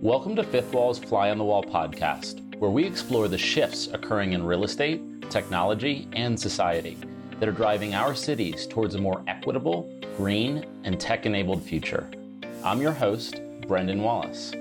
Welcome 0.00 0.36
to 0.36 0.44
Fifth 0.44 0.72
Wall's 0.72 0.98
Fly 0.98 1.30
on 1.30 1.38
the 1.38 1.44
Wall 1.44 1.64
podcast, 1.64 2.56
where 2.58 2.70
we 2.70 2.84
explore 2.84 3.26
the 3.26 3.36
shifts 3.36 3.88
occurring 3.92 4.34
in 4.34 4.44
real 4.44 4.64
estate, 4.64 5.30
technology, 5.30 6.08
and 6.12 6.38
society 6.38 6.96
that 7.40 7.48
are 7.48 7.52
driving 7.52 7.94
our 7.94 8.14
cities 8.14 8.66
towards 8.66 8.94
a 8.94 8.98
more 8.98 9.22
equitable, 9.26 9.90
green, 10.16 10.64
and 10.84 11.00
tech 11.00 11.26
enabled 11.26 11.62
future. 11.62 12.08
I'm 12.62 12.80
your 12.80 12.92
host, 12.92 13.40
Brendan 13.66 14.02
Wallace. 14.02 14.52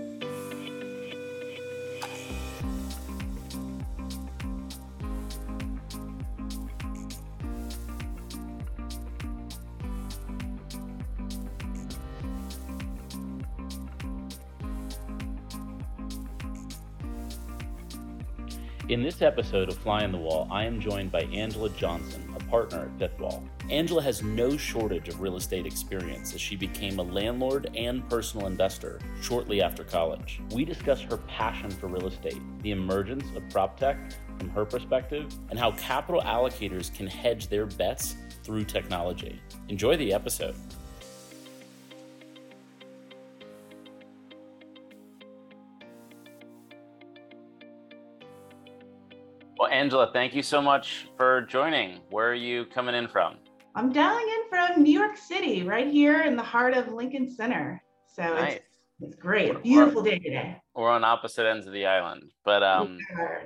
In 18.87 19.01
this 19.01 19.23
episode 19.23 19.67
of 19.69 19.77
Fly 19.79 20.03
on 20.03 20.11
the 20.11 20.19
Wall, 20.19 20.47
I 20.51 20.63
am 20.63 20.79
joined 20.79 21.11
by 21.11 21.21
Angela 21.21 21.71
Johnson, 21.71 22.31
a 22.35 22.43
partner 22.43 22.83
at 22.83 22.99
Fifth 22.99 23.19
Wall. 23.19 23.43
Angela 23.71 24.03
has 24.03 24.21
no 24.21 24.57
shortage 24.57 25.09
of 25.09 25.19
real 25.19 25.37
estate 25.37 25.65
experience 25.65 26.35
as 26.35 26.39
she 26.39 26.55
became 26.55 26.99
a 26.99 27.03
landlord 27.03 27.67
and 27.75 28.07
personal 28.07 28.45
investor 28.45 28.99
shortly 29.23 29.59
after 29.59 29.83
college. 29.83 30.39
We 30.51 30.65
discuss 30.65 31.01
her 31.01 31.17
passion 31.17 31.71
for 31.71 31.87
real 31.87 32.05
estate, 32.05 32.39
the 32.61 32.69
emergence 32.69 33.25
of 33.35 33.49
prop 33.49 33.79
tech 33.79 33.97
from 34.37 34.49
her 34.49 34.65
perspective, 34.65 35.33
and 35.49 35.57
how 35.57 35.71
capital 35.71 36.21
allocators 36.21 36.93
can 36.93 37.07
hedge 37.07 37.47
their 37.47 37.65
bets 37.65 38.17
through 38.43 38.65
technology. 38.65 39.41
Enjoy 39.67 39.97
the 39.97 40.13
episode. 40.13 40.55
Well, 49.65 49.73
Angela, 49.73 50.11
thank 50.13 50.35
you 50.35 50.43
so 50.43 50.61
much 50.61 51.07
for 51.17 51.41
joining. 51.41 51.99
Where 52.11 52.29
are 52.29 52.35
you 52.35 52.65
coming 52.65 52.93
in 52.93 53.07
from? 53.07 53.37
I'm 53.73 53.91
dialing 53.91 54.27
in 54.27 54.47
from 54.47 54.83
New 54.83 54.91
York 54.93 55.17
City, 55.17 55.63
right 55.63 55.87
here 55.91 56.21
in 56.21 56.35
the 56.35 56.43
heart 56.43 56.75
of 56.75 56.93
Lincoln 56.93 57.27
Center. 57.31 57.81
So 58.05 58.21
nice. 58.21 58.57
it's, 58.57 58.77
it's 59.01 59.15
great. 59.15 59.63
Beautiful 59.63 60.03
day 60.03 60.19
today. 60.19 60.57
We're 60.75 60.91
on 60.91 61.03
opposite 61.03 61.47
ends 61.47 61.65
of 61.65 61.73
the 61.73 61.87
island, 61.87 62.31
but 62.43 62.61
um, 62.61 62.99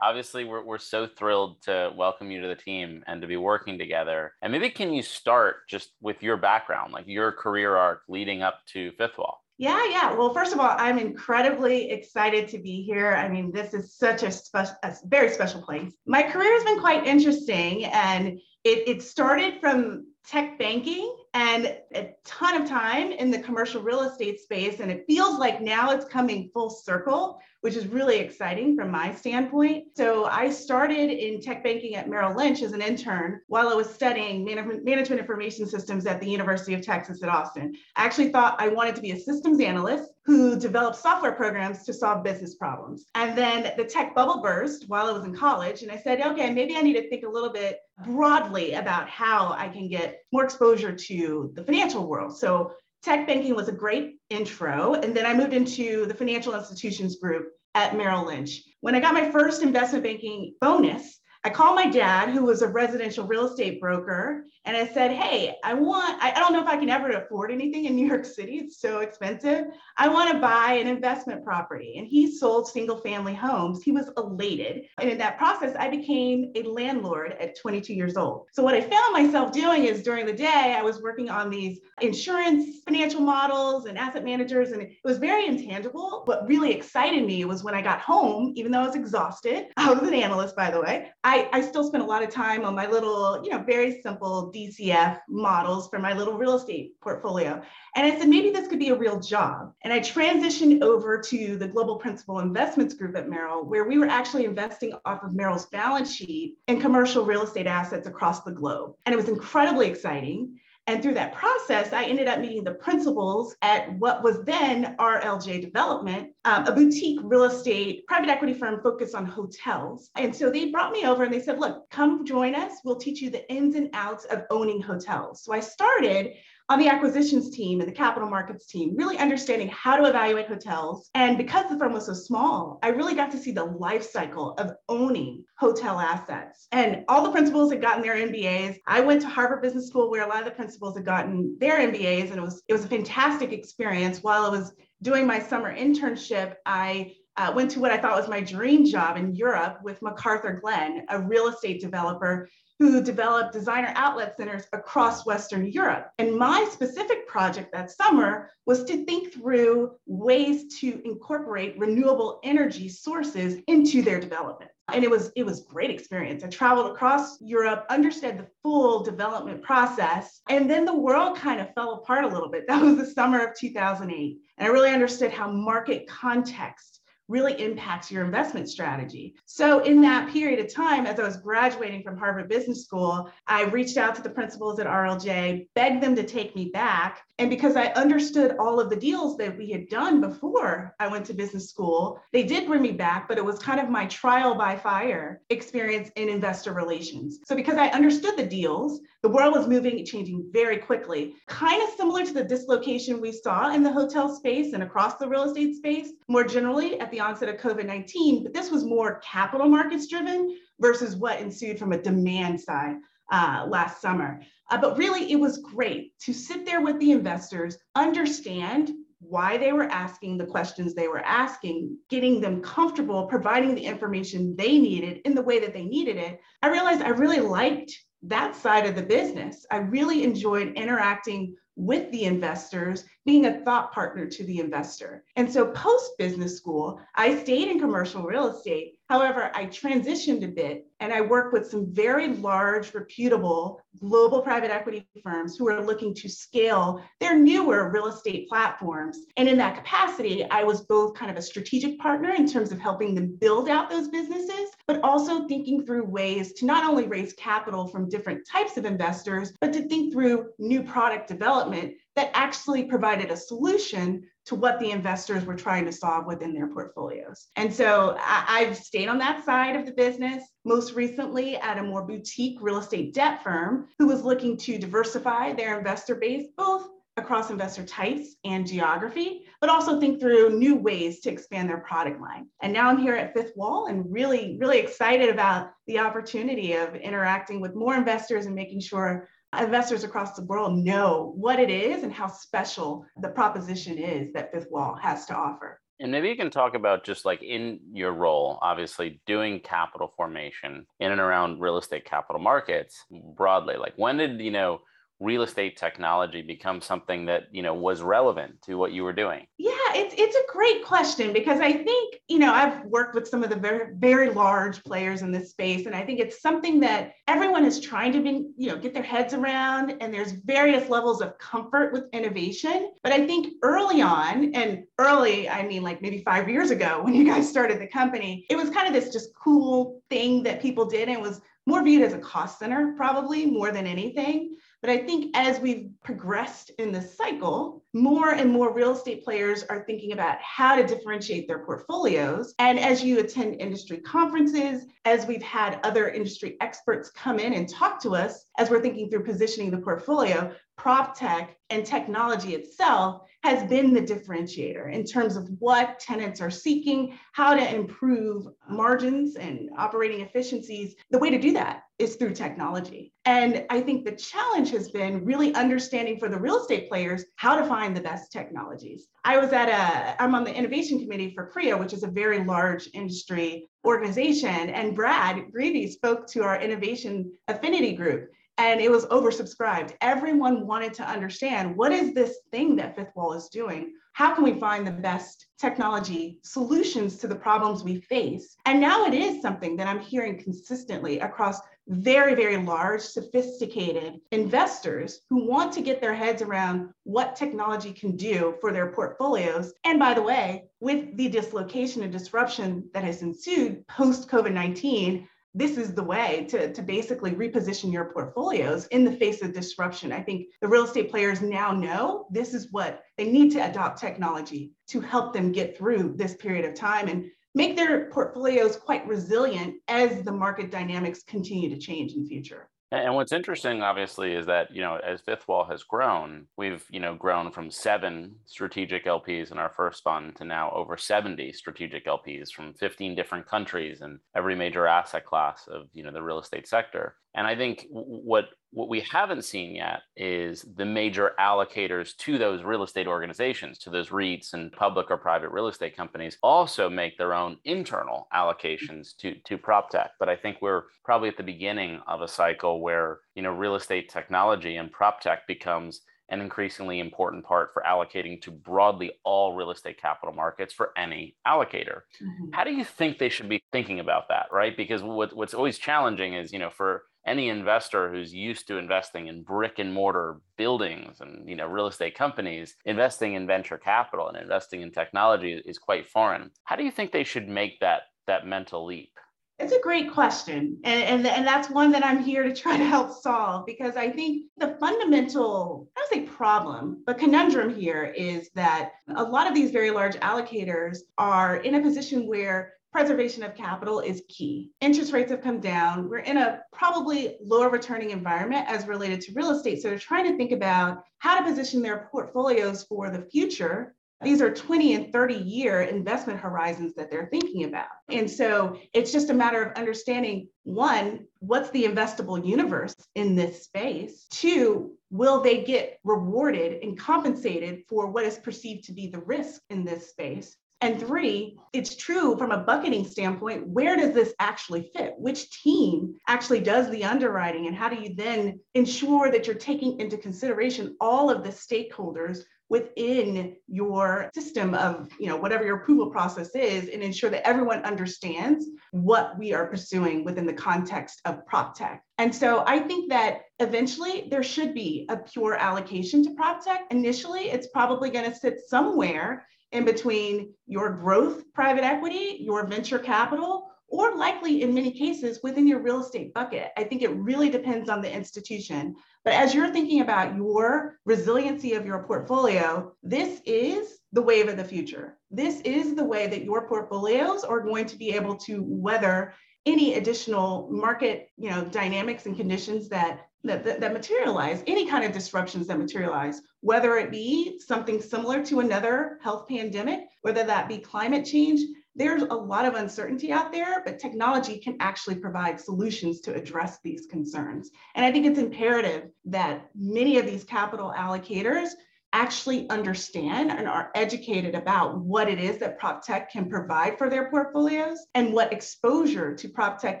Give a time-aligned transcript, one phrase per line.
[0.00, 3.76] obviously we're, we're so thrilled to welcome you to the team and to be working
[3.76, 4.34] together.
[4.40, 8.60] And maybe can you start just with your background, like your career arc leading up
[8.66, 9.43] to Fifth Wall?
[9.56, 10.14] Yeah, yeah.
[10.14, 13.14] Well, first of all, I'm incredibly excited to be here.
[13.14, 15.92] I mean, this is such a, spe- a very special place.
[16.06, 22.14] My career has been quite interesting, and it, it started from tech banking and a
[22.24, 24.80] ton of time in the commercial real estate space.
[24.80, 29.10] And it feels like now it's coming full circle, which is really exciting from my
[29.14, 29.86] standpoint.
[29.96, 33.88] So I started in tech banking at Merrill Lynch as an intern while I was
[33.88, 37.74] studying management, information systems at the University of Texas at Austin.
[37.96, 41.94] I actually thought I wanted to be a systems analyst who developed software programs to
[41.94, 43.06] solve business problems.
[43.14, 45.82] And then the tech bubble burst while I was in college.
[45.82, 49.54] And I said, okay, maybe I need to think a little bit broadly about how
[49.56, 52.36] I can get more exposure to the financial world.
[52.36, 52.72] So
[53.04, 54.94] tech banking was a great intro.
[54.94, 58.62] And then I moved into the financial institutions group at Merrill Lynch.
[58.80, 62.68] When I got my first investment banking bonus, I called my dad, who was a
[62.68, 66.66] residential real estate broker, and I said, Hey, I want, I, I, don't know if
[66.66, 68.56] I can ever afford anything in New York City.
[68.56, 69.66] It's so expensive.
[69.98, 71.96] I want to buy an investment property.
[71.98, 73.82] And he sold single family homes.
[73.82, 74.86] He was elated.
[74.98, 78.46] And in that process, I became a landlord at 22 years old.
[78.52, 81.80] So what I found myself doing is during the day, I was working on these
[82.00, 86.22] insurance financial models and asset managers, and it was very intangible.
[86.24, 89.92] What really excited me was when I got home, even though I was exhausted, I
[89.92, 91.12] was an analyst, by the way.
[91.34, 94.52] I, I still spend a lot of time on my little, you know, very simple
[94.54, 97.60] DCF models for my little real estate portfolio.
[97.96, 99.72] And I said, maybe this could be a real job.
[99.82, 104.06] And I transitioned over to the Global Principal Investments Group at Merrill, where we were
[104.06, 108.94] actually investing off of Merrill's balance sheet in commercial real estate assets across the globe.
[109.04, 110.60] And it was incredibly exciting.
[110.86, 115.62] And through that process, I ended up meeting the principals at what was then RLJ
[115.62, 120.10] Development, um, a boutique real estate private equity firm focused on hotels.
[120.14, 122.80] And so they brought me over and they said, look, come join us.
[122.84, 125.42] We'll teach you the ins and outs of owning hotels.
[125.42, 126.34] So I started
[126.68, 131.10] on the acquisitions team and the capital markets team, really understanding how to evaluate hotels.
[131.14, 134.52] And because the firm was so small, I really got to see the life cycle
[134.54, 136.66] of owning hotel assets.
[136.72, 138.78] And all the principals had gotten their MBAs.
[138.86, 141.78] I went to Harvard Business School where a lot of the principals had gotten their
[141.78, 144.22] MBAs, and it was it was a fantastic experience.
[144.22, 144.72] While I was
[145.02, 149.16] doing my summer internship, I uh, went to what I thought was my dream job
[149.16, 155.66] in Europe with McArthurGlen, a real estate developer who developed designer outlet centers across Western
[155.70, 156.10] Europe.
[156.18, 162.88] And my specific project that summer was to think through ways to incorporate renewable energy
[162.88, 164.70] sources into their development.
[164.92, 166.44] And it was it was great experience.
[166.44, 171.72] I traveled across Europe, understood the full development process, and then the world kind of
[171.74, 172.64] fell apart a little bit.
[172.68, 174.38] That was the summer of 2008.
[174.58, 179.34] And I really understood how market context really impacts your investment strategy.
[179.46, 183.64] So, in that period of time, as I was graduating from Harvard Business School, I
[183.64, 187.22] reached out to the principals at RLJ, begged them to take me back.
[187.38, 191.26] And because I understood all of the deals that we had done before I went
[191.26, 194.54] to business school, they did bring me back, but it was kind of my trial
[194.54, 197.40] by fire experience in investor relations.
[197.44, 201.82] So, because I understood the deals, the world was moving and changing very quickly, kind
[201.82, 205.44] of similar to the dislocation we saw in the hotel space and across the real
[205.44, 209.68] estate space more generally at the onset of COVID 19, but this was more capital
[209.68, 212.96] markets driven versus what ensued from a demand side.
[213.30, 214.40] uh, last summer.
[214.70, 219.72] Uh, but really, it was great to sit there with the investors, understand why they
[219.72, 225.20] were asking the questions they were asking, getting them comfortable, providing the information they needed
[225.24, 226.38] in the way that they needed it.
[226.62, 229.64] I realized I really liked that side of the business.
[229.70, 235.24] I really enjoyed interacting with the investors, being a thought partner to the investor.
[235.36, 238.93] And so post business school, I stayed in commercial real estate.
[239.08, 244.70] However, I transitioned a bit and I worked with some very large, reputable global private
[244.70, 249.18] equity firms who are looking to scale their newer real estate platforms.
[249.36, 252.78] And in that capacity, I was both kind of a strategic partner in terms of
[252.78, 257.34] helping them build out those businesses, but also thinking through ways to not only raise
[257.34, 262.84] capital from different types of investors, but to think through new product development that actually
[262.84, 267.48] provided a solution to what the investors were trying to solve within their portfolios.
[267.56, 271.82] And so I, have stayed on that side of the business, most recently at a
[271.82, 276.88] more boutique real estate debt firm who was looking to diversify their investor base, both
[277.16, 282.20] across investor types and geography, but also think through new ways to expand their product
[282.20, 282.48] line.
[282.60, 286.96] And now I'm here at Fifth Wall and really, really excited about the opportunity of
[286.96, 289.28] interacting with more investors and making sure
[289.62, 294.52] investors across the world know what it is and how special the proposition is that
[294.52, 295.80] Fifth Wall has to offer.
[296.00, 300.86] And maybe you can talk about just like in your role, obviously doing capital formation
[300.98, 303.04] in and around real estate capital markets
[303.36, 303.76] broadly.
[303.76, 304.80] Like when did, you know,
[305.24, 309.46] real estate technology become something that you know was relevant to what you were doing?
[309.58, 313.42] Yeah it's it's a great question because i think you know i've worked with some
[313.42, 317.12] of the very very large players in this space and i think it's something that
[317.28, 321.20] everyone is trying to be you know get their heads around and there's various levels
[321.20, 322.92] of comfort with innovation.
[323.02, 327.14] But i think early on and early i mean like maybe five years ago when
[327.14, 330.84] you guys started the company it was kind of this just cool thing that people
[330.84, 334.98] did and was more viewed as a cost center probably more than anything but I
[334.98, 340.12] think as we've progressed in this cycle, more and more real estate players are thinking
[340.12, 342.52] about how to differentiate their portfolios.
[342.58, 347.68] And as you attend industry conferences, as we've had other industry experts come in and
[347.68, 353.22] talk to us, as we're thinking through positioning the portfolio, prop tech and technology itself
[353.42, 359.36] has been the differentiator in terms of what tenants are seeking, how to improve margins
[359.36, 360.94] and operating efficiencies.
[361.10, 363.12] The way to do that is through technology.
[363.24, 367.56] And I think the challenge has been really understanding for the real estate players how
[367.56, 369.08] to find the best technologies.
[369.24, 372.44] I was at a, I'm on the innovation committee for CREA, which is a very
[372.44, 374.70] large industry organization.
[374.70, 379.94] And Brad Greiwe spoke to our innovation affinity group and it was oversubscribed.
[380.00, 383.94] Everyone wanted to understand what is this thing that Fifth Wall is doing?
[384.12, 388.56] How can we find the best technology solutions to the problems we face?
[388.64, 391.58] And now it is something that I'm hearing consistently across
[391.88, 398.16] very, very large, sophisticated investors who want to get their heads around what technology can
[398.16, 399.72] do for their portfolios.
[399.84, 405.28] And by the way, with the dislocation and disruption that has ensued post COVID 19,
[405.56, 410.10] this is the way to, to basically reposition your portfolios in the face of disruption.
[410.10, 414.00] I think the real estate players now know this is what they need to adopt
[414.00, 419.06] technology to help them get through this period of time and make their portfolios quite
[419.06, 422.68] resilient as the market dynamics continue to change in the future.
[422.92, 427.00] And what's interesting, obviously, is that you know, as Fifth Wall has grown, we've you
[427.00, 432.06] know grown from seven strategic LPs in our first fund to now over seventy strategic
[432.06, 436.38] LPs from fifteen different countries and every major asset class of you know the real
[436.38, 437.16] estate sector.
[437.34, 442.64] And I think what what we haven't seen yet is the major allocators to those
[442.64, 447.16] real estate organizations, to those REITs and public or private real estate companies, also make
[447.16, 450.12] their own internal allocations to to prop tech.
[450.18, 453.76] But I think we're probably at the beginning of a cycle where you know real
[453.76, 459.54] estate technology and prop tech becomes an increasingly important part for allocating to broadly all
[459.54, 462.00] real estate capital markets for any allocator.
[462.22, 462.52] Mm-hmm.
[462.52, 464.74] How do you think they should be thinking about that, right?
[464.74, 469.28] Because what, what's always challenging is, you know, for any investor who's used to investing
[469.28, 474.28] in brick and mortar buildings and you know real estate companies investing in venture capital
[474.28, 478.02] and investing in technology is quite foreign how do you think they should make that
[478.26, 479.10] that mental leap
[479.58, 480.78] it's a great question.
[480.82, 484.10] And, and, and that's one that I'm here to try to help solve because I
[484.10, 489.54] think the fundamental, I don't say problem, but conundrum here is that a lot of
[489.54, 494.70] these very large allocators are in a position where preservation of capital is key.
[494.80, 496.08] Interest rates have come down.
[496.08, 499.82] We're in a probably lower returning environment as related to real estate.
[499.82, 504.40] So they're trying to think about how to position their portfolios for the future These
[504.40, 507.88] are 20 and 30 year investment horizons that they're thinking about.
[508.08, 513.64] And so it's just a matter of understanding one, what's the investable universe in this
[513.64, 514.26] space?
[514.30, 519.60] Two, will they get rewarded and compensated for what is perceived to be the risk
[519.68, 520.56] in this space?
[520.80, 525.14] And three, it's true from a bucketing standpoint, where does this actually fit?
[525.16, 527.66] Which team actually does the underwriting?
[527.66, 532.40] And how do you then ensure that you're taking into consideration all of the stakeholders
[532.70, 537.84] within your system of you know whatever your approval process is and ensure that everyone
[537.84, 543.10] understands what we are pursuing within the context of prop tech and so i think
[543.10, 548.28] that eventually there should be a pure allocation to prop tech initially it's probably going
[548.28, 554.72] to sit somewhere in between your growth private equity, your venture capital, or likely in
[554.72, 556.72] many cases within your real estate bucket.
[556.76, 558.96] I think it really depends on the institution.
[559.24, 564.56] But as you're thinking about your resiliency of your portfolio, this is the wave of
[564.56, 565.18] the future.
[565.30, 569.34] This is the way that your portfolios are going to be able to weather
[569.66, 575.04] any additional market you know dynamics and conditions that that, that, that, materialize, any kind
[575.04, 580.68] of disruptions that materialize, whether it be something similar to another health pandemic, whether that
[580.68, 581.60] be climate change,
[581.96, 586.78] there's a lot of uncertainty out there, but technology can actually provide solutions to address
[586.82, 587.70] these concerns.
[587.94, 591.68] And I think it's imperative that many of these capital allocators
[592.14, 597.10] actually understand and are educated about what it is that prop tech can provide for
[597.10, 600.00] their portfolios and what exposure to prop tech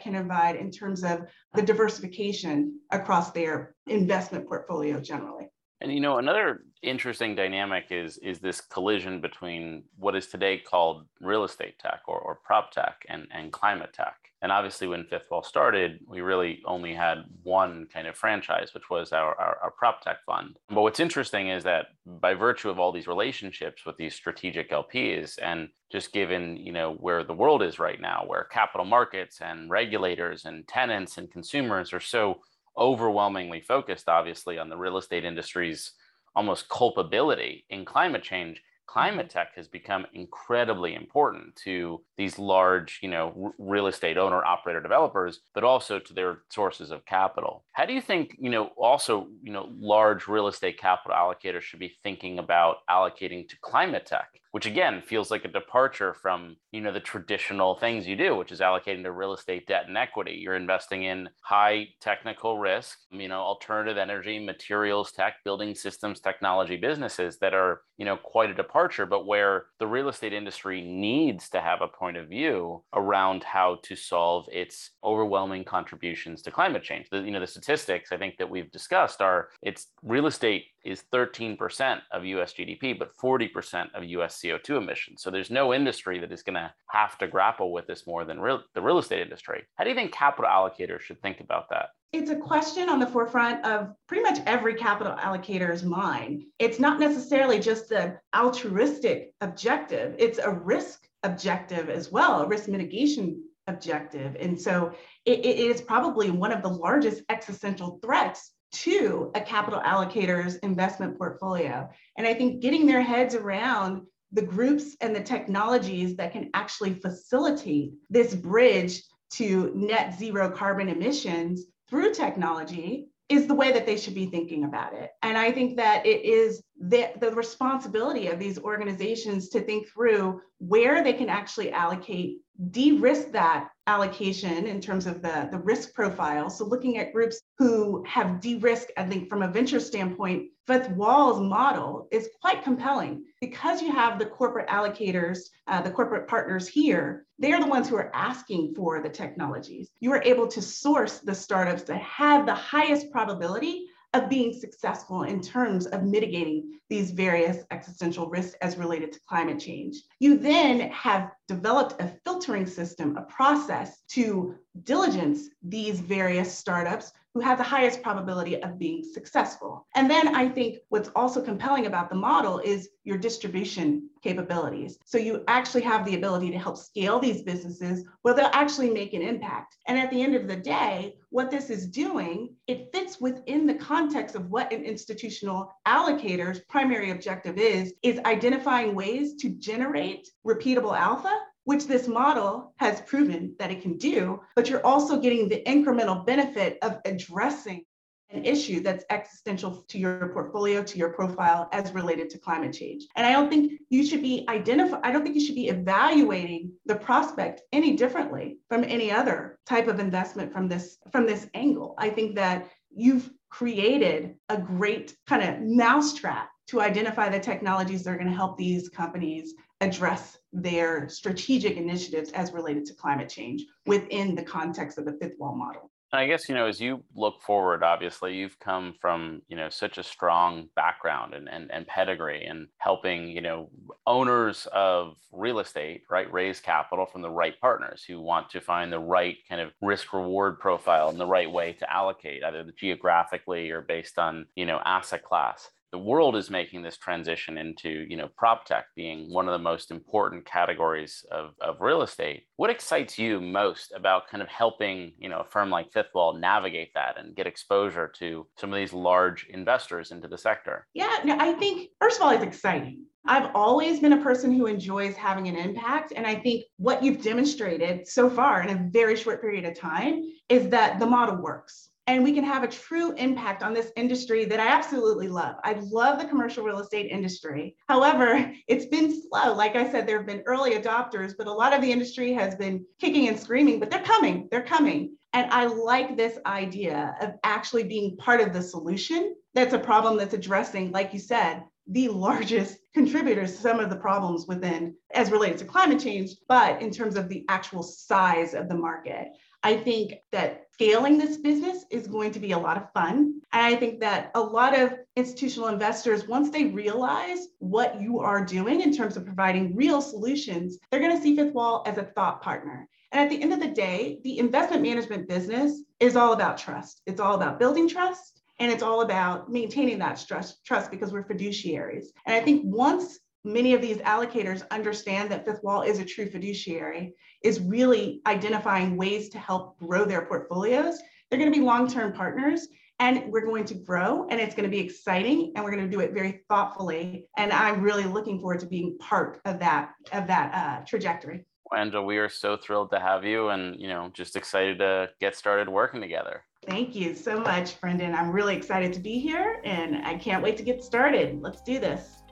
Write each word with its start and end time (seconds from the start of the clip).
can 0.00 0.14
provide 0.14 0.54
in 0.54 0.70
terms 0.70 1.02
of 1.02 1.26
the 1.54 1.62
diversification 1.62 2.78
across 2.92 3.32
their 3.32 3.74
investment 3.88 4.46
portfolio 4.46 5.00
generally. 5.00 5.48
And 5.80 5.92
you 5.92 6.00
know, 6.00 6.18
another 6.18 6.62
interesting 6.82 7.34
dynamic 7.34 7.86
is 7.90 8.16
is 8.18 8.38
this 8.38 8.60
collision 8.60 9.20
between 9.20 9.82
what 9.98 10.14
is 10.14 10.28
today 10.28 10.58
called 10.58 11.06
real 11.20 11.42
estate 11.42 11.80
tech 11.80 12.02
or, 12.06 12.18
or 12.18 12.36
prop 12.36 12.70
tech 12.70 13.04
and, 13.08 13.26
and 13.32 13.52
climate 13.52 13.92
tech. 13.92 14.14
And 14.44 14.52
obviously, 14.52 14.86
when 14.86 15.06
Fifth 15.06 15.30
Wall 15.30 15.42
started, 15.42 16.00
we 16.06 16.20
really 16.20 16.60
only 16.66 16.92
had 16.92 17.24
one 17.44 17.86
kind 17.90 18.06
of 18.06 18.14
franchise, 18.14 18.74
which 18.74 18.90
was 18.90 19.10
our, 19.10 19.34
our, 19.40 19.56
our, 19.62 19.70
prop 19.70 20.02
tech 20.02 20.18
fund. 20.26 20.58
But 20.68 20.82
what's 20.82 21.00
interesting 21.00 21.48
is 21.48 21.64
that 21.64 21.86
by 22.20 22.34
virtue 22.34 22.68
of 22.68 22.78
all 22.78 22.92
these 22.92 23.06
relationships 23.06 23.86
with 23.86 23.96
these 23.96 24.14
strategic 24.14 24.70
LPs, 24.70 25.38
and 25.42 25.70
just 25.90 26.12
given 26.12 26.58
you 26.58 26.72
know 26.72 26.92
where 26.92 27.24
the 27.24 27.32
world 27.32 27.62
is 27.62 27.78
right 27.78 27.98
now, 27.98 28.24
where 28.26 28.44
capital 28.44 28.84
markets 28.84 29.40
and 29.40 29.70
regulators 29.70 30.44
and 30.44 30.68
tenants 30.68 31.16
and 31.16 31.30
consumers 31.30 31.94
are 31.94 31.98
so 31.98 32.40
overwhelmingly 32.76 33.62
focused, 33.62 34.10
obviously, 34.10 34.58
on 34.58 34.68
the 34.68 34.76
real 34.76 34.98
estate 34.98 35.24
industry's 35.24 35.92
almost 36.36 36.68
culpability 36.68 37.64
in 37.70 37.86
climate 37.86 38.22
change 38.22 38.60
climate 38.86 39.30
tech 39.30 39.54
has 39.56 39.68
become 39.68 40.06
incredibly 40.14 40.94
important 40.94 41.54
to 41.56 42.00
these 42.16 42.38
large 42.38 43.00
you 43.02 43.08
know 43.08 43.32
r- 43.42 43.54
real 43.58 43.86
estate 43.86 44.16
owner 44.16 44.44
operator 44.44 44.80
developers 44.80 45.40
but 45.54 45.64
also 45.64 45.98
to 45.98 46.12
their 46.12 46.38
sources 46.50 46.90
of 46.90 47.04
capital. 47.04 47.64
How 47.72 47.86
do 47.86 47.92
you 47.92 48.00
think 48.00 48.36
you 48.38 48.50
know 48.50 48.70
also 48.76 49.28
you 49.42 49.52
know 49.52 49.68
large 49.78 50.28
real 50.28 50.48
estate 50.48 50.78
capital 50.78 51.16
allocators 51.16 51.62
should 51.62 51.80
be 51.80 51.96
thinking 52.02 52.38
about 52.38 52.78
allocating 52.90 53.48
to 53.48 53.56
climate 53.60 54.06
tech 54.06 54.28
which 54.54 54.66
again 54.66 55.02
feels 55.02 55.32
like 55.32 55.44
a 55.44 55.48
departure 55.48 56.14
from 56.14 56.56
you 56.70 56.80
know 56.80 56.92
the 56.92 57.00
traditional 57.00 57.74
things 57.74 58.06
you 58.06 58.14
do 58.14 58.36
which 58.36 58.52
is 58.52 58.60
allocating 58.60 59.02
to 59.02 59.10
real 59.10 59.34
estate 59.34 59.66
debt 59.66 59.86
and 59.88 59.98
equity. 59.98 60.38
You're 60.40 60.54
investing 60.54 61.02
in 61.02 61.28
high 61.40 61.88
technical 62.00 62.58
risk 62.58 63.00
you 63.10 63.26
know 63.26 63.40
alternative 63.40 63.98
energy 63.98 64.38
materials 64.38 65.10
tech 65.10 65.42
building 65.44 65.74
systems 65.74 66.20
technology 66.20 66.76
businesses 66.76 67.36
that 67.38 67.52
are 67.52 67.80
you 67.96 68.04
know 68.04 68.16
quite 68.16 68.48
a 68.48 68.54
departure 68.54 69.06
but 69.06 69.26
where 69.26 69.64
the 69.80 69.88
real 69.88 70.08
estate 70.08 70.32
industry 70.32 70.80
needs 70.82 71.48
to 71.48 71.60
have 71.60 71.82
a 71.82 71.88
point 71.88 72.16
of 72.16 72.28
view 72.28 72.80
around 72.94 73.42
how 73.42 73.78
to 73.82 73.96
solve 73.96 74.46
its 74.52 74.90
overwhelming 75.02 75.64
contributions 75.64 76.42
to 76.42 76.52
climate 76.52 76.84
change. 76.84 77.08
The, 77.10 77.22
you 77.22 77.32
know 77.32 77.40
the 77.40 77.48
statistics 77.48 78.12
i 78.12 78.16
think 78.16 78.36
that 78.38 78.48
we've 78.48 78.70
discussed 78.70 79.20
are 79.20 79.48
it's 79.62 79.88
real 80.04 80.28
estate 80.28 80.66
is 80.84 81.04
13% 81.12 82.00
of 82.12 82.24
US 82.24 82.52
GDP, 82.52 82.98
but 82.98 83.16
40% 83.16 83.86
of 83.94 84.04
US 84.04 84.36
CO2 84.44 84.76
emissions. 84.76 85.22
So 85.22 85.30
there's 85.30 85.50
no 85.50 85.72
industry 85.72 86.18
that 86.20 86.32
is 86.32 86.42
going 86.42 86.54
to 86.54 86.72
have 86.90 87.16
to 87.18 87.26
grapple 87.26 87.72
with 87.72 87.86
this 87.86 88.06
more 88.06 88.24
than 88.24 88.40
real, 88.40 88.62
the 88.74 88.82
real 88.82 88.98
estate 88.98 89.22
industry. 89.22 89.64
How 89.76 89.84
do 89.84 89.90
you 89.90 89.96
think 89.96 90.12
capital 90.12 90.50
allocators 90.50 91.00
should 91.00 91.22
think 91.22 91.40
about 91.40 91.70
that? 91.70 91.90
It's 92.12 92.30
a 92.30 92.36
question 92.36 92.88
on 92.88 93.00
the 93.00 93.06
forefront 93.06 93.64
of 93.64 93.92
pretty 94.06 94.22
much 94.22 94.38
every 94.46 94.74
capital 94.74 95.14
allocator's 95.14 95.82
mind. 95.82 96.44
It's 96.60 96.78
not 96.78 97.00
necessarily 97.00 97.58
just 97.58 97.88
the 97.88 98.18
altruistic 98.36 99.34
objective, 99.40 100.14
it's 100.18 100.38
a 100.38 100.50
risk 100.50 101.08
objective 101.24 101.88
as 101.88 102.12
well, 102.12 102.42
a 102.42 102.46
risk 102.46 102.68
mitigation 102.68 103.42
objective. 103.66 104.36
And 104.38 104.60
so 104.60 104.92
it, 105.24 105.40
it 105.40 105.58
is 105.58 105.80
probably 105.80 106.30
one 106.30 106.52
of 106.52 106.62
the 106.62 106.68
largest 106.68 107.22
existential 107.30 107.98
threats 108.04 108.52
to 108.74 109.30
a 109.34 109.40
capital 109.40 109.80
allocator's 109.80 110.56
investment 110.56 111.16
portfolio. 111.16 111.88
And 112.18 112.26
I 112.26 112.34
think 112.34 112.60
getting 112.60 112.86
their 112.86 113.02
heads 113.02 113.34
around 113.34 114.02
the 114.34 114.42
groups 114.42 114.96
and 115.00 115.14
the 115.14 115.22
technologies 115.22 116.16
that 116.16 116.32
can 116.32 116.50
actually 116.54 116.94
facilitate 116.94 117.92
this 118.10 118.34
bridge 118.34 119.02
to 119.30 119.72
net 119.74 120.18
zero 120.18 120.50
carbon 120.50 120.88
emissions 120.88 121.64
through 121.88 122.12
technology 122.12 123.08
is 123.28 123.46
the 123.46 123.54
way 123.54 123.72
that 123.72 123.86
they 123.86 123.96
should 123.96 124.14
be 124.14 124.26
thinking 124.26 124.64
about 124.64 124.92
it. 124.92 125.10
And 125.22 125.38
I 125.38 125.50
think 125.50 125.76
that 125.76 126.04
it 126.04 126.24
is 126.24 126.62
the, 126.78 127.10
the 127.20 127.30
responsibility 127.30 128.26
of 128.26 128.38
these 128.38 128.58
organizations 128.58 129.48
to 129.50 129.60
think 129.60 129.88
through 129.88 130.40
where 130.58 131.02
they 131.02 131.14
can 131.14 131.30
actually 131.30 131.72
allocate 131.72 132.38
de-risk 132.70 133.30
that 133.32 133.68
allocation 133.86 134.66
in 134.66 134.80
terms 134.80 135.06
of 135.06 135.20
the, 135.20 135.48
the 135.50 135.58
risk 135.58 135.94
profile. 135.94 136.48
So 136.48 136.64
looking 136.64 136.98
at 136.98 137.12
groups 137.12 137.40
who 137.58 138.02
have 138.06 138.40
de-risked, 138.40 138.92
I 138.96 139.04
think 139.04 139.28
from 139.28 139.42
a 139.42 139.48
venture 139.48 139.80
standpoint, 139.80 140.50
Fifth 140.66 140.90
Wall's 140.90 141.40
model 141.40 142.08
is 142.10 142.30
quite 142.40 142.62
compelling 142.62 143.24
because 143.40 143.82
you 143.82 143.92
have 143.92 144.18
the 144.18 144.26
corporate 144.26 144.68
allocators, 144.68 145.38
uh, 145.66 145.82
the 145.82 145.90
corporate 145.90 146.26
partners 146.26 146.66
here, 146.66 147.26
they're 147.38 147.60
the 147.60 147.66
ones 147.66 147.88
who 147.88 147.96
are 147.96 148.10
asking 148.14 148.74
for 148.74 149.02
the 149.02 149.08
technologies. 149.10 149.90
You 150.00 150.12
are 150.12 150.22
able 150.22 150.48
to 150.48 150.62
source 150.62 151.18
the 151.18 151.34
startups 151.34 151.82
that 151.82 152.00
have 152.00 152.46
the 152.46 152.54
highest 152.54 153.10
probability 153.10 153.88
of 154.14 154.28
being 154.28 154.52
successful 154.52 155.24
in 155.24 155.40
terms 155.40 155.86
of 155.86 156.04
mitigating 156.04 156.78
these 156.88 157.10
various 157.10 157.64
existential 157.70 158.28
risks 158.28 158.56
as 158.62 158.76
related 158.76 159.12
to 159.12 159.20
climate 159.28 159.58
change. 159.58 159.96
You 160.20 160.38
then 160.38 160.88
have 160.90 161.32
developed 161.48 162.00
a 162.00 162.12
filtering 162.24 162.66
system, 162.66 163.16
a 163.16 163.22
process 163.22 164.02
to 164.10 164.54
diligence 164.84 165.48
these 165.62 166.00
various 166.00 166.56
startups 166.56 167.12
who 167.34 167.40
have 167.40 167.58
the 167.58 167.64
highest 167.64 168.00
probability 168.00 168.62
of 168.62 168.78
being 168.78 169.02
successful. 169.02 169.86
And 169.96 170.08
then 170.08 170.36
I 170.36 170.48
think 170.48 170.78
what's 170.88 171.10
also 171.16 171.42
compelling 171.42 171.86
about 171.86 172.08
the 172.08 172.14
model 172.14 172.60
is 172.60 172.90
your 173.02 173.18
distribution 173.18 174.08
capabilities. 174.22 174.98
So 175.04 175.18
you 175.18 175.42
actually 175.48 175.82
have 175.82 176.06
the 176.06 176.14
ability 176.14 176.52
to 176.52 176.58
help 176.58 176.76
scale 176.76 177.18
these 177.18 177.42
businesses 177.42 178.04
where 178.22 178.34
they'll 178.34 178.50
actually 178.52 178.90
make 178.90 179.14
an 179.14 179.22
impact. 179.22 179.76
And 179.88 179.98
at 179.98 180.10
the 180.10 180.22
end 180.22 180.36
of 180.36 180.46
the 180.46 180.56
day, 180.56 181.16
what 181.30 181.50
this 181.50 181.70
is 181.70 181.88
doing, 181.88 182.54
it 182.68 182.90
fits 182.92 183.20
within 183.20 183.66
the 183.66 183.74
context 183.74 184.36
of 184.36 184.48
what 184.50 184.72
an 184.72 184.84
institutional 184.84 185.72
allocator's 185.86 186.60
primary 186.68 187.10
objective 187.10 187.58
is, 187.58 187.94
is 188.04 188.20
identifying 188.20 188.94
ways 188.94 189.34
to 189.40 189.50
generate 189.50 190.28
repeatable 190.46 190.96
alpha 190.96 191.36
which 191.64 191.86
this 191.86 192.06
model 192.06 192.72
has 192.76 193.00
proven 193.02 193.54
that 193.58 193.70
it 193.70 193.82
can 193.82 193.96
do, 193.96 194.40
but 194.54 194.68
you're 194.68 194.84
also 194.86 195.20
getting 195.20 195.48
the 195.48 195.62
incremental 195.66 196.24
benefit 196.24 196.78
of 196.82 196.98
addressing 197.04 197.84
an 198.30 198.44
issue 198.44 198.80
that's 198.80 199.04
existential 199.10 199.84
to 199.88 199.98
your 199.98 200.28
portfolio, 200.30 200.82
to 200.82 200.98
your 200.98 201.10
profile 201.10 201.68
as 201.72 201.92
related 201.92 202.28
to 202.30 202.38
climate 202.38 202.72
change. 202.72 203.06
And 203.16 203.26
I 203.26 203.32
don't 203.32 203.48
think 203.48 203.80
you 203.90 204.04
should 204.04 204.22
be 204.22 204.44
identify 204.48 204.98
I 205.02 205.12
don't 205.12 205.22
think 205.22 205.36
you 205.36 205.44
should 205.44 205.54
be 205.54 205.68
evaluating 205.68 206.72
the 206.86 206.96
prospect 206.96 207.62
any 207.72 207.96
differently 207.96 208.58
from 208.68 208.84
any 208.84 209.10
other 209.10 209.58
type 209.66 209.86
of 209.88 210.00
investment 210.00 210.52
from 210.52 210.68
this 210.68 210.98
from 211.12 211.26
this 211.26 211.46
angle. 211.54 211.94
I 211.98 212.10
think 212.10 212.34
that 212.36 212.68
you've 212.90 213.30
created 213.50 214.34
a 214.48 214.58
great 214.58 215.14
kind 215.28 215.42
of 215.42 215.60
mousetrap 215.60 216.50
to 216.66 216.80
identify 216.80 217.28
the 217.28 217.38
technologies 217.38 218.02
that 218.02 218.10
are 218.10 218.16
going 218.16 218.28
to 218.28 218.34
help 218.34 218.56
these 218.56 218.88
companies 218.88 219.54
address 219.80 220.38
their 220.52 221.08
strategic 221.08 221.76
initiatives 221.76 222.30
as 222.32 222.52
related 222.52 222.84
to 222.86 222.94
climate 222.94 223.28
change 223.28 223.64
within 223.86 224.34
the 224.34 224.42
context 224.42 224.98
of 224.98 225.04
the 225.04 225.16
fifth 225.20 225.38
wall 225.38 225.56
model. 225.56 225.90
I 226.14 226.26
guess, 226.28 226.48
you 226.48 226.54
know, 226.54 226.66
as 226.66 226.80
you 226.80 227.02
look 227.16 227.42
forward, 227.42 227.82
obviously 227.82 228.36
you've 228.36 228.58
come 228.60 228.94
from, 229.00 229.42
you 229.48 229.56
know, 229.56 229.68
such 229.68 229.98
a 229.98 230.02
strong 230.04 230.68
background 230.76 231.34
and, 231.34 231.48
and, 231.48 231.72
and 231.72 231.86
pedigree 231.88 232.44
and 232.44 232.68
helping, 232.78 233.28
you 233.28 233.40
know, 233.40 233.68
owners 234.06 234.68
of 234.72 235.16
real 235.32 235.58
estate, 235.58 236.02
right, 236.08 236.32
raise 236.32 236.60
capital 236.60 237.04
from 237.04 237.22
the 237.22 237.30
right 237.30 237.60
partners 237.60 238.04
who 238.06 238.20
want 238.20 238.48
to 238.50 238.60
find 238.60 238.92
the 238.92 238.98
right 238.98 239.38
kind 239.48 239.60
of 239.60 239.72
risk 239.82 240.12
reward 240.12 240.60
profile 240.60 241.08
and 241.08 241.18
the 241.18 241.26
right 241.26 241.50
way 241.50 241.72
to 241.72 241.92
allocate, 241.92 242.44
either 242.44 242.64
geographically 242.78 243.70
or 243.70 243.82
based 243.82 244.16
on, 244.16 244.46
you 244.54 244.66
know, 244.66 244.80
asset 244.84 245.24
class 245.24 245.68
the 245.94 245.98
world 245.98 246.34
is 246.34 246.50
making 246.50 246.82
this 246.82 246.96
transition 246.96 247.56
into 247.56 247.88
you 247.88 248.16
know 248.16 248.28
prop 248.36 248.64
tech 248.64 248.86
being 248.96 249.32
one 249.32 249.46
of 249.46 249.52
the 249.52 249.70
most 249.70 249.92
important 249.92 250.44
categories 250.44 251.24
of, 251.30 251.54
of 251.60 251.80
real 251.80 252.02
estate. 252.02 252.48
What 252.56 252.68
excites 252.68 253.16
you 253.16 253.40
most 253.40 253.92
about 253.94 254.26
kind 254.26 254.42
of 254.42 254.48
helping 254.48 255.12
you 255.18 255.28
know 255.28 255.38
a 255.38 255.44
firm 255.44 255.70
like 255.70 255.92
fifth 255.92 256.12
wall 256.12 256.36
navigate 256.36 256.92
that 256.96 257.16
and 257.16 257.36
get 257.36 257.46
exposure 257.46 258.10
to 258.18 258.44
some 258.58 258.72
of 258.72 258.76
these 258.76 258.92
large 258.92 259.46
investors 259.50 260.10
into 260.10 260.26
the 260.26 260.36
sector? 260.36 260.88
Yeah 260.94 261.16
no, 261.24 261.36
i 261.38 261.52
think 261.52 261.90
first 262.00 262.16
of 262.16 262.26
all 262.26 262.32
it's 262.32 262.42
exciting. 262.42 263.04
I've 263.24 263.52
always 263.54 264.00
been 264.00 264.14
a 264.14 264.22
person 264.22 264.52
who 264.52 264.66
enjoys 264.66 265.14
having 265.14 265.46
an 265.46 265.56
impact. 265.56 266.12
And 266.14 266.26
I 266.26 266.34
think 266.34 266.64
what 266.76 267.02
you've 267.04 267.22
demonstrated 267.22 268.06
so 268.06 268.28
far 268.28 268.62
in 268.62 268.76
a 268.76 268.90
very 268.90 269.16
short 269.16 269.40
period 269.40 269.64
of 269.64 269.78
time 269.78 270.24
is 270.48 270.68
that 270.70 270.98
the 270.98 271.06
model 271.06 271.36
works 271.36 271.90
and 272.06 272.22
we 272.22 272.32
can 272.32 272.44
have 272.44 272.62
a 272.62 272.68
true 272.68 273.12
impact 273.12 273.62
on 273.62 273.72
this 273.72 273.90
industry 273.96 274.44
that 274.44 274.60
I 274.60 274.68
absolutely 274.68 275.28
love. 275.28 275.56
I 275.64 275.74
love 275.80 276.18
the 276.18 276.26
commercial 276.26 276.64
real 276.64 276.80
estate 276.80 277.10
industry. 277.10 277.76
However, 277.88 278.52
it's 278.68 278.86
been 278.86 279.22
slow. 279.22 279.54
Like 279.54 279.76
I 279.76 279.90
said, 279.90 280.06
there 280.06 280.18
have 280.18 280.26
been 280.26 280.42
early 280.46 280.72
adopters, 280.72 281.32
but 281.36 281.46
a 281.46 281.52
lot 281.52 281.72
of 281.72 281.80
the 281.80 281.90
industry 281.90 282.32
has 282.34 282.54
been 282.54 282.84
kicking 283.00 283.28
and 283.28 283.38
screaming, 283.38 283.80
but 283.80 283.90
they're 283.90 284.02
coming, 284.02 284.48
they're 284.50 284.62
coming. 284.62 285.16
And 285.32 285.50
I 285.50 285.66
like 285.66 286.16
this 286.16 286.38
idea 286.46 287.16
of 287.20 287.34
actually 287.42 287.84
being 287.84 288.16
part 288.16 288.40
of 288.40 288.52
the 288.52 288.62
solution. 288.62 289.34
That's 289.54 289.74
a 289.74 289.78
problem 289.78 290.16
that's 290.16 290.34
addressing, 290.34 290.92
like 290.92 291.12
you 291.12 291.18
said, 291.18 291.64
the 291.88 292.08
largest 292.08 292.78
contributors 292.94 293.52
to 293.52 293.62
some 293.62 293.80
of 293.80 293.90
the 293.90 293.96
problems 293.96 294.46
within 294.46 294.94
as 295.12 295.30
related 295.30 295.58
to 295.58 295.64
climate 295.64 296.00
change, 296.00 296.30
but 296.48 296.80
in 296.80 296.90
terms 296.90 297.16
of 297.16 297.28
the 297.28 297.44
actual 297.48 297.82
size 297.82 298.54
of 298.54 298.68
the 298.68 298.76
market. 298.76 299.28
I 299.64 299.78
think 299.78 300.16
that 300.30 300.66
scaling 300.74 301.16
this 301.16 301.38
business 301.38 301.86
is 301.90 302.06
going 302.06 302.32
to 302.32 302.38
be 302.38 302.52
a 302.52 302.58
lot 302.58 302.76
of 302.76 302.92
fun. 302.92 303.40
And 303.52 303.62
I 303.62 303.76
think 303.76 303.98
that 304.00 304.30
a 304.34 304.40
lot 304.40 304.78
of 304.78 304.92
institutional 305.16 305.68
investors, 305.68 306.28
once 306.28 306.50
they 306.50 306.66
realize 306.66 307.48
what 307.60 307.98
you 307.98 308.20
are 308.20 308.44
doing 308.44 308.82
in 308.82 308.94
terms 308.94 309.16
of 309.16 309.24
providing 309.24 309.74
real 309.74 310.02
solutions, 310.02 310.78
they're 310.90 311.00
going 311.00 311.16
to 311.16 311.22
see 311.22 311.34
Fifth 311.34 311.54
Wall 311.54 311.82
as 311.86 311.96
a 311.96 312.02
thought 312.02 312.42
partner. 312.42 312.86
And 313.10 313.22
at 313.22 313.30
the 313.30 313.42
end 313.42 313.54
of 313.54 313.60
the 313.60 313.74
day, 313.74 314.20
the 314.22 314.38
investment 314.38 314.82
management 314.82 315.28
business 315.28 315.80
is 315.98 316.14
all 316.14 316.34
about 316.34 316.58
trust. 316.58 317.00
It's 317.06 317.20
all 317.20 317.34
about 317.34 317.58
building 317.58 317.88
trust 317.88 318.42
and 318.60 318.70
it's 318.70 318.82
all 318.82 319.00
about 319.00 319.50
maintaining 319.50 319.98
that 320.00 320.22
trust, 320.28 320.62
trust 320.64 320.90
because 320.90 321.10
we're 321.10 321.24
fiduciaries. 321.24 322.06
And 322.26 322.36
I 322.36 322.40
think 322.40 322.62
once 322.66 323.18
many 323.44 323.74
of 323.74 323.82
these 323.82 323.98
allocators 323.98 324.66
understand 324.70 325.30
that 325.30 325.44
Fifth 325.44 325.62
Wall 325.62 325.82
is 325.82 325.98
a 325.98 326.04
true 326.04 326.26
fiduciary, 326.26 327.14
is 327.42 327.60
really 327.60 328.22
identifying 328.26 328.96
ways 328.96 329.28
to 329.30 329.38
help 329.38 329.78
grow 329.78 330.04
their 330.04 330.24
portfolios. 330.26 330.98
They're 331.28 331.38
going 331.38 331.52
to 331.52 331.58
be 331.58 331.64
long 331.64 331.88
term 331.88 332.12
partners 332.12 332.66
and 333.00 333.30
we're 333.30 333.44
going 333.44 333.64
to 333.66 333.74
grow 333.74 334.26
and 334.30 334.40
it's 334.40 334.54
going 334.54 334.68
to 334.68 334.74
be 334.74 334.80
exciting 334.80 335.52
and 335.54 335.64
we're 335.64 335.72
going 335.72 335.84
to 335.84 335.90
do 335.90 336.00
it 336.00 336.12
very 336.12 336.42
thoughtfully. 336.48 337.26
And 337.36 337.52
I'm 337.52 337.82
really 337.82 338.04
looking 338.04 338.38
forward 338.38 338.60
to 338.60 338.66
being 338.66 338.96
part 338.98 339.40
of 339.44 339.58
that, 339.58 339.90
of 340.12 340.26
that 340.26 340.54
uh, 340.54 340.84
trajectory. 340.86 341.44
Angela, 341.76 342.04
we 342.04 342.18
are 342.18 342.28
so 342.28 342.56
thrilled 342.56 342.90
to 342.92 343.00
have 343.00 343.24
you 343.24 343.48
and, 343.48 343.80
you 343.80 343.88
know, 343.88 344.10
just 344.14 344.36
excited 344.36 344.78
to 344.78 345.10
get 345.20 345.34
started 345.34 345.68
working 345.68 346.00
together. 346.00 346.44
Thank 346.66 346.94
you 346.94 347.14
so 347.14 347.40
much, 347.40 347.80
Brendan. 347.80 348.14
I'm 348.14 348.30
really 348.30 348.56
excited 348.56 348.92
to 348.92 349.00
be 349.00 349.18
here 349.18 349.60
and 349.64 350.06
I 350.06 350.14
can't 350.16 350.42
wait 350.42 350.56
to 350.58 350.62
get 350.62 350.84
started. 350.84 351.42
Let's 351.42 351.62
do 351.62 351.80
this. 351.80 352.23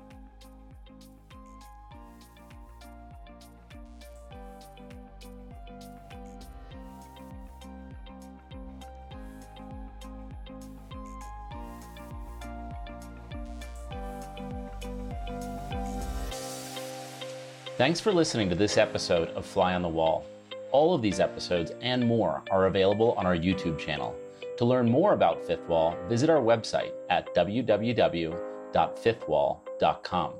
Thanks 17.83 17.99
for 17.99 18.13
listening 18.13 18.49
to 18.49 18.55
this 18.55 18.79
episode 18.79 19.31
of 19.31 19.45
Fly 19.45 19.75
on 19.75 19.83
the 19.83 19.89
Wall. 19.89 20.25
All 20.71 20.95
of 20.95 21.03
these 21.03 21.19
episodes 21.19 21.73
and 21.81 22.07
more 22.07 22.41
are 22.49 22.67
available 22.67 23.11
on 23.19 23.27
our 23.27 23.37
YouTube 23.37 23.77
channel. 23.77 24.15
To 24.59 24.65
learn 24.65 24.89
more 24.89 25.15
about 25.15 25.45
Fifth 25.45 25.67
Wall, 25.67 25.97
visit 26.09 26.31
our 26.31 26.39
website 26.39 26.93
at 27.11 27.35
www.fifthwall.com. 27.35 30.33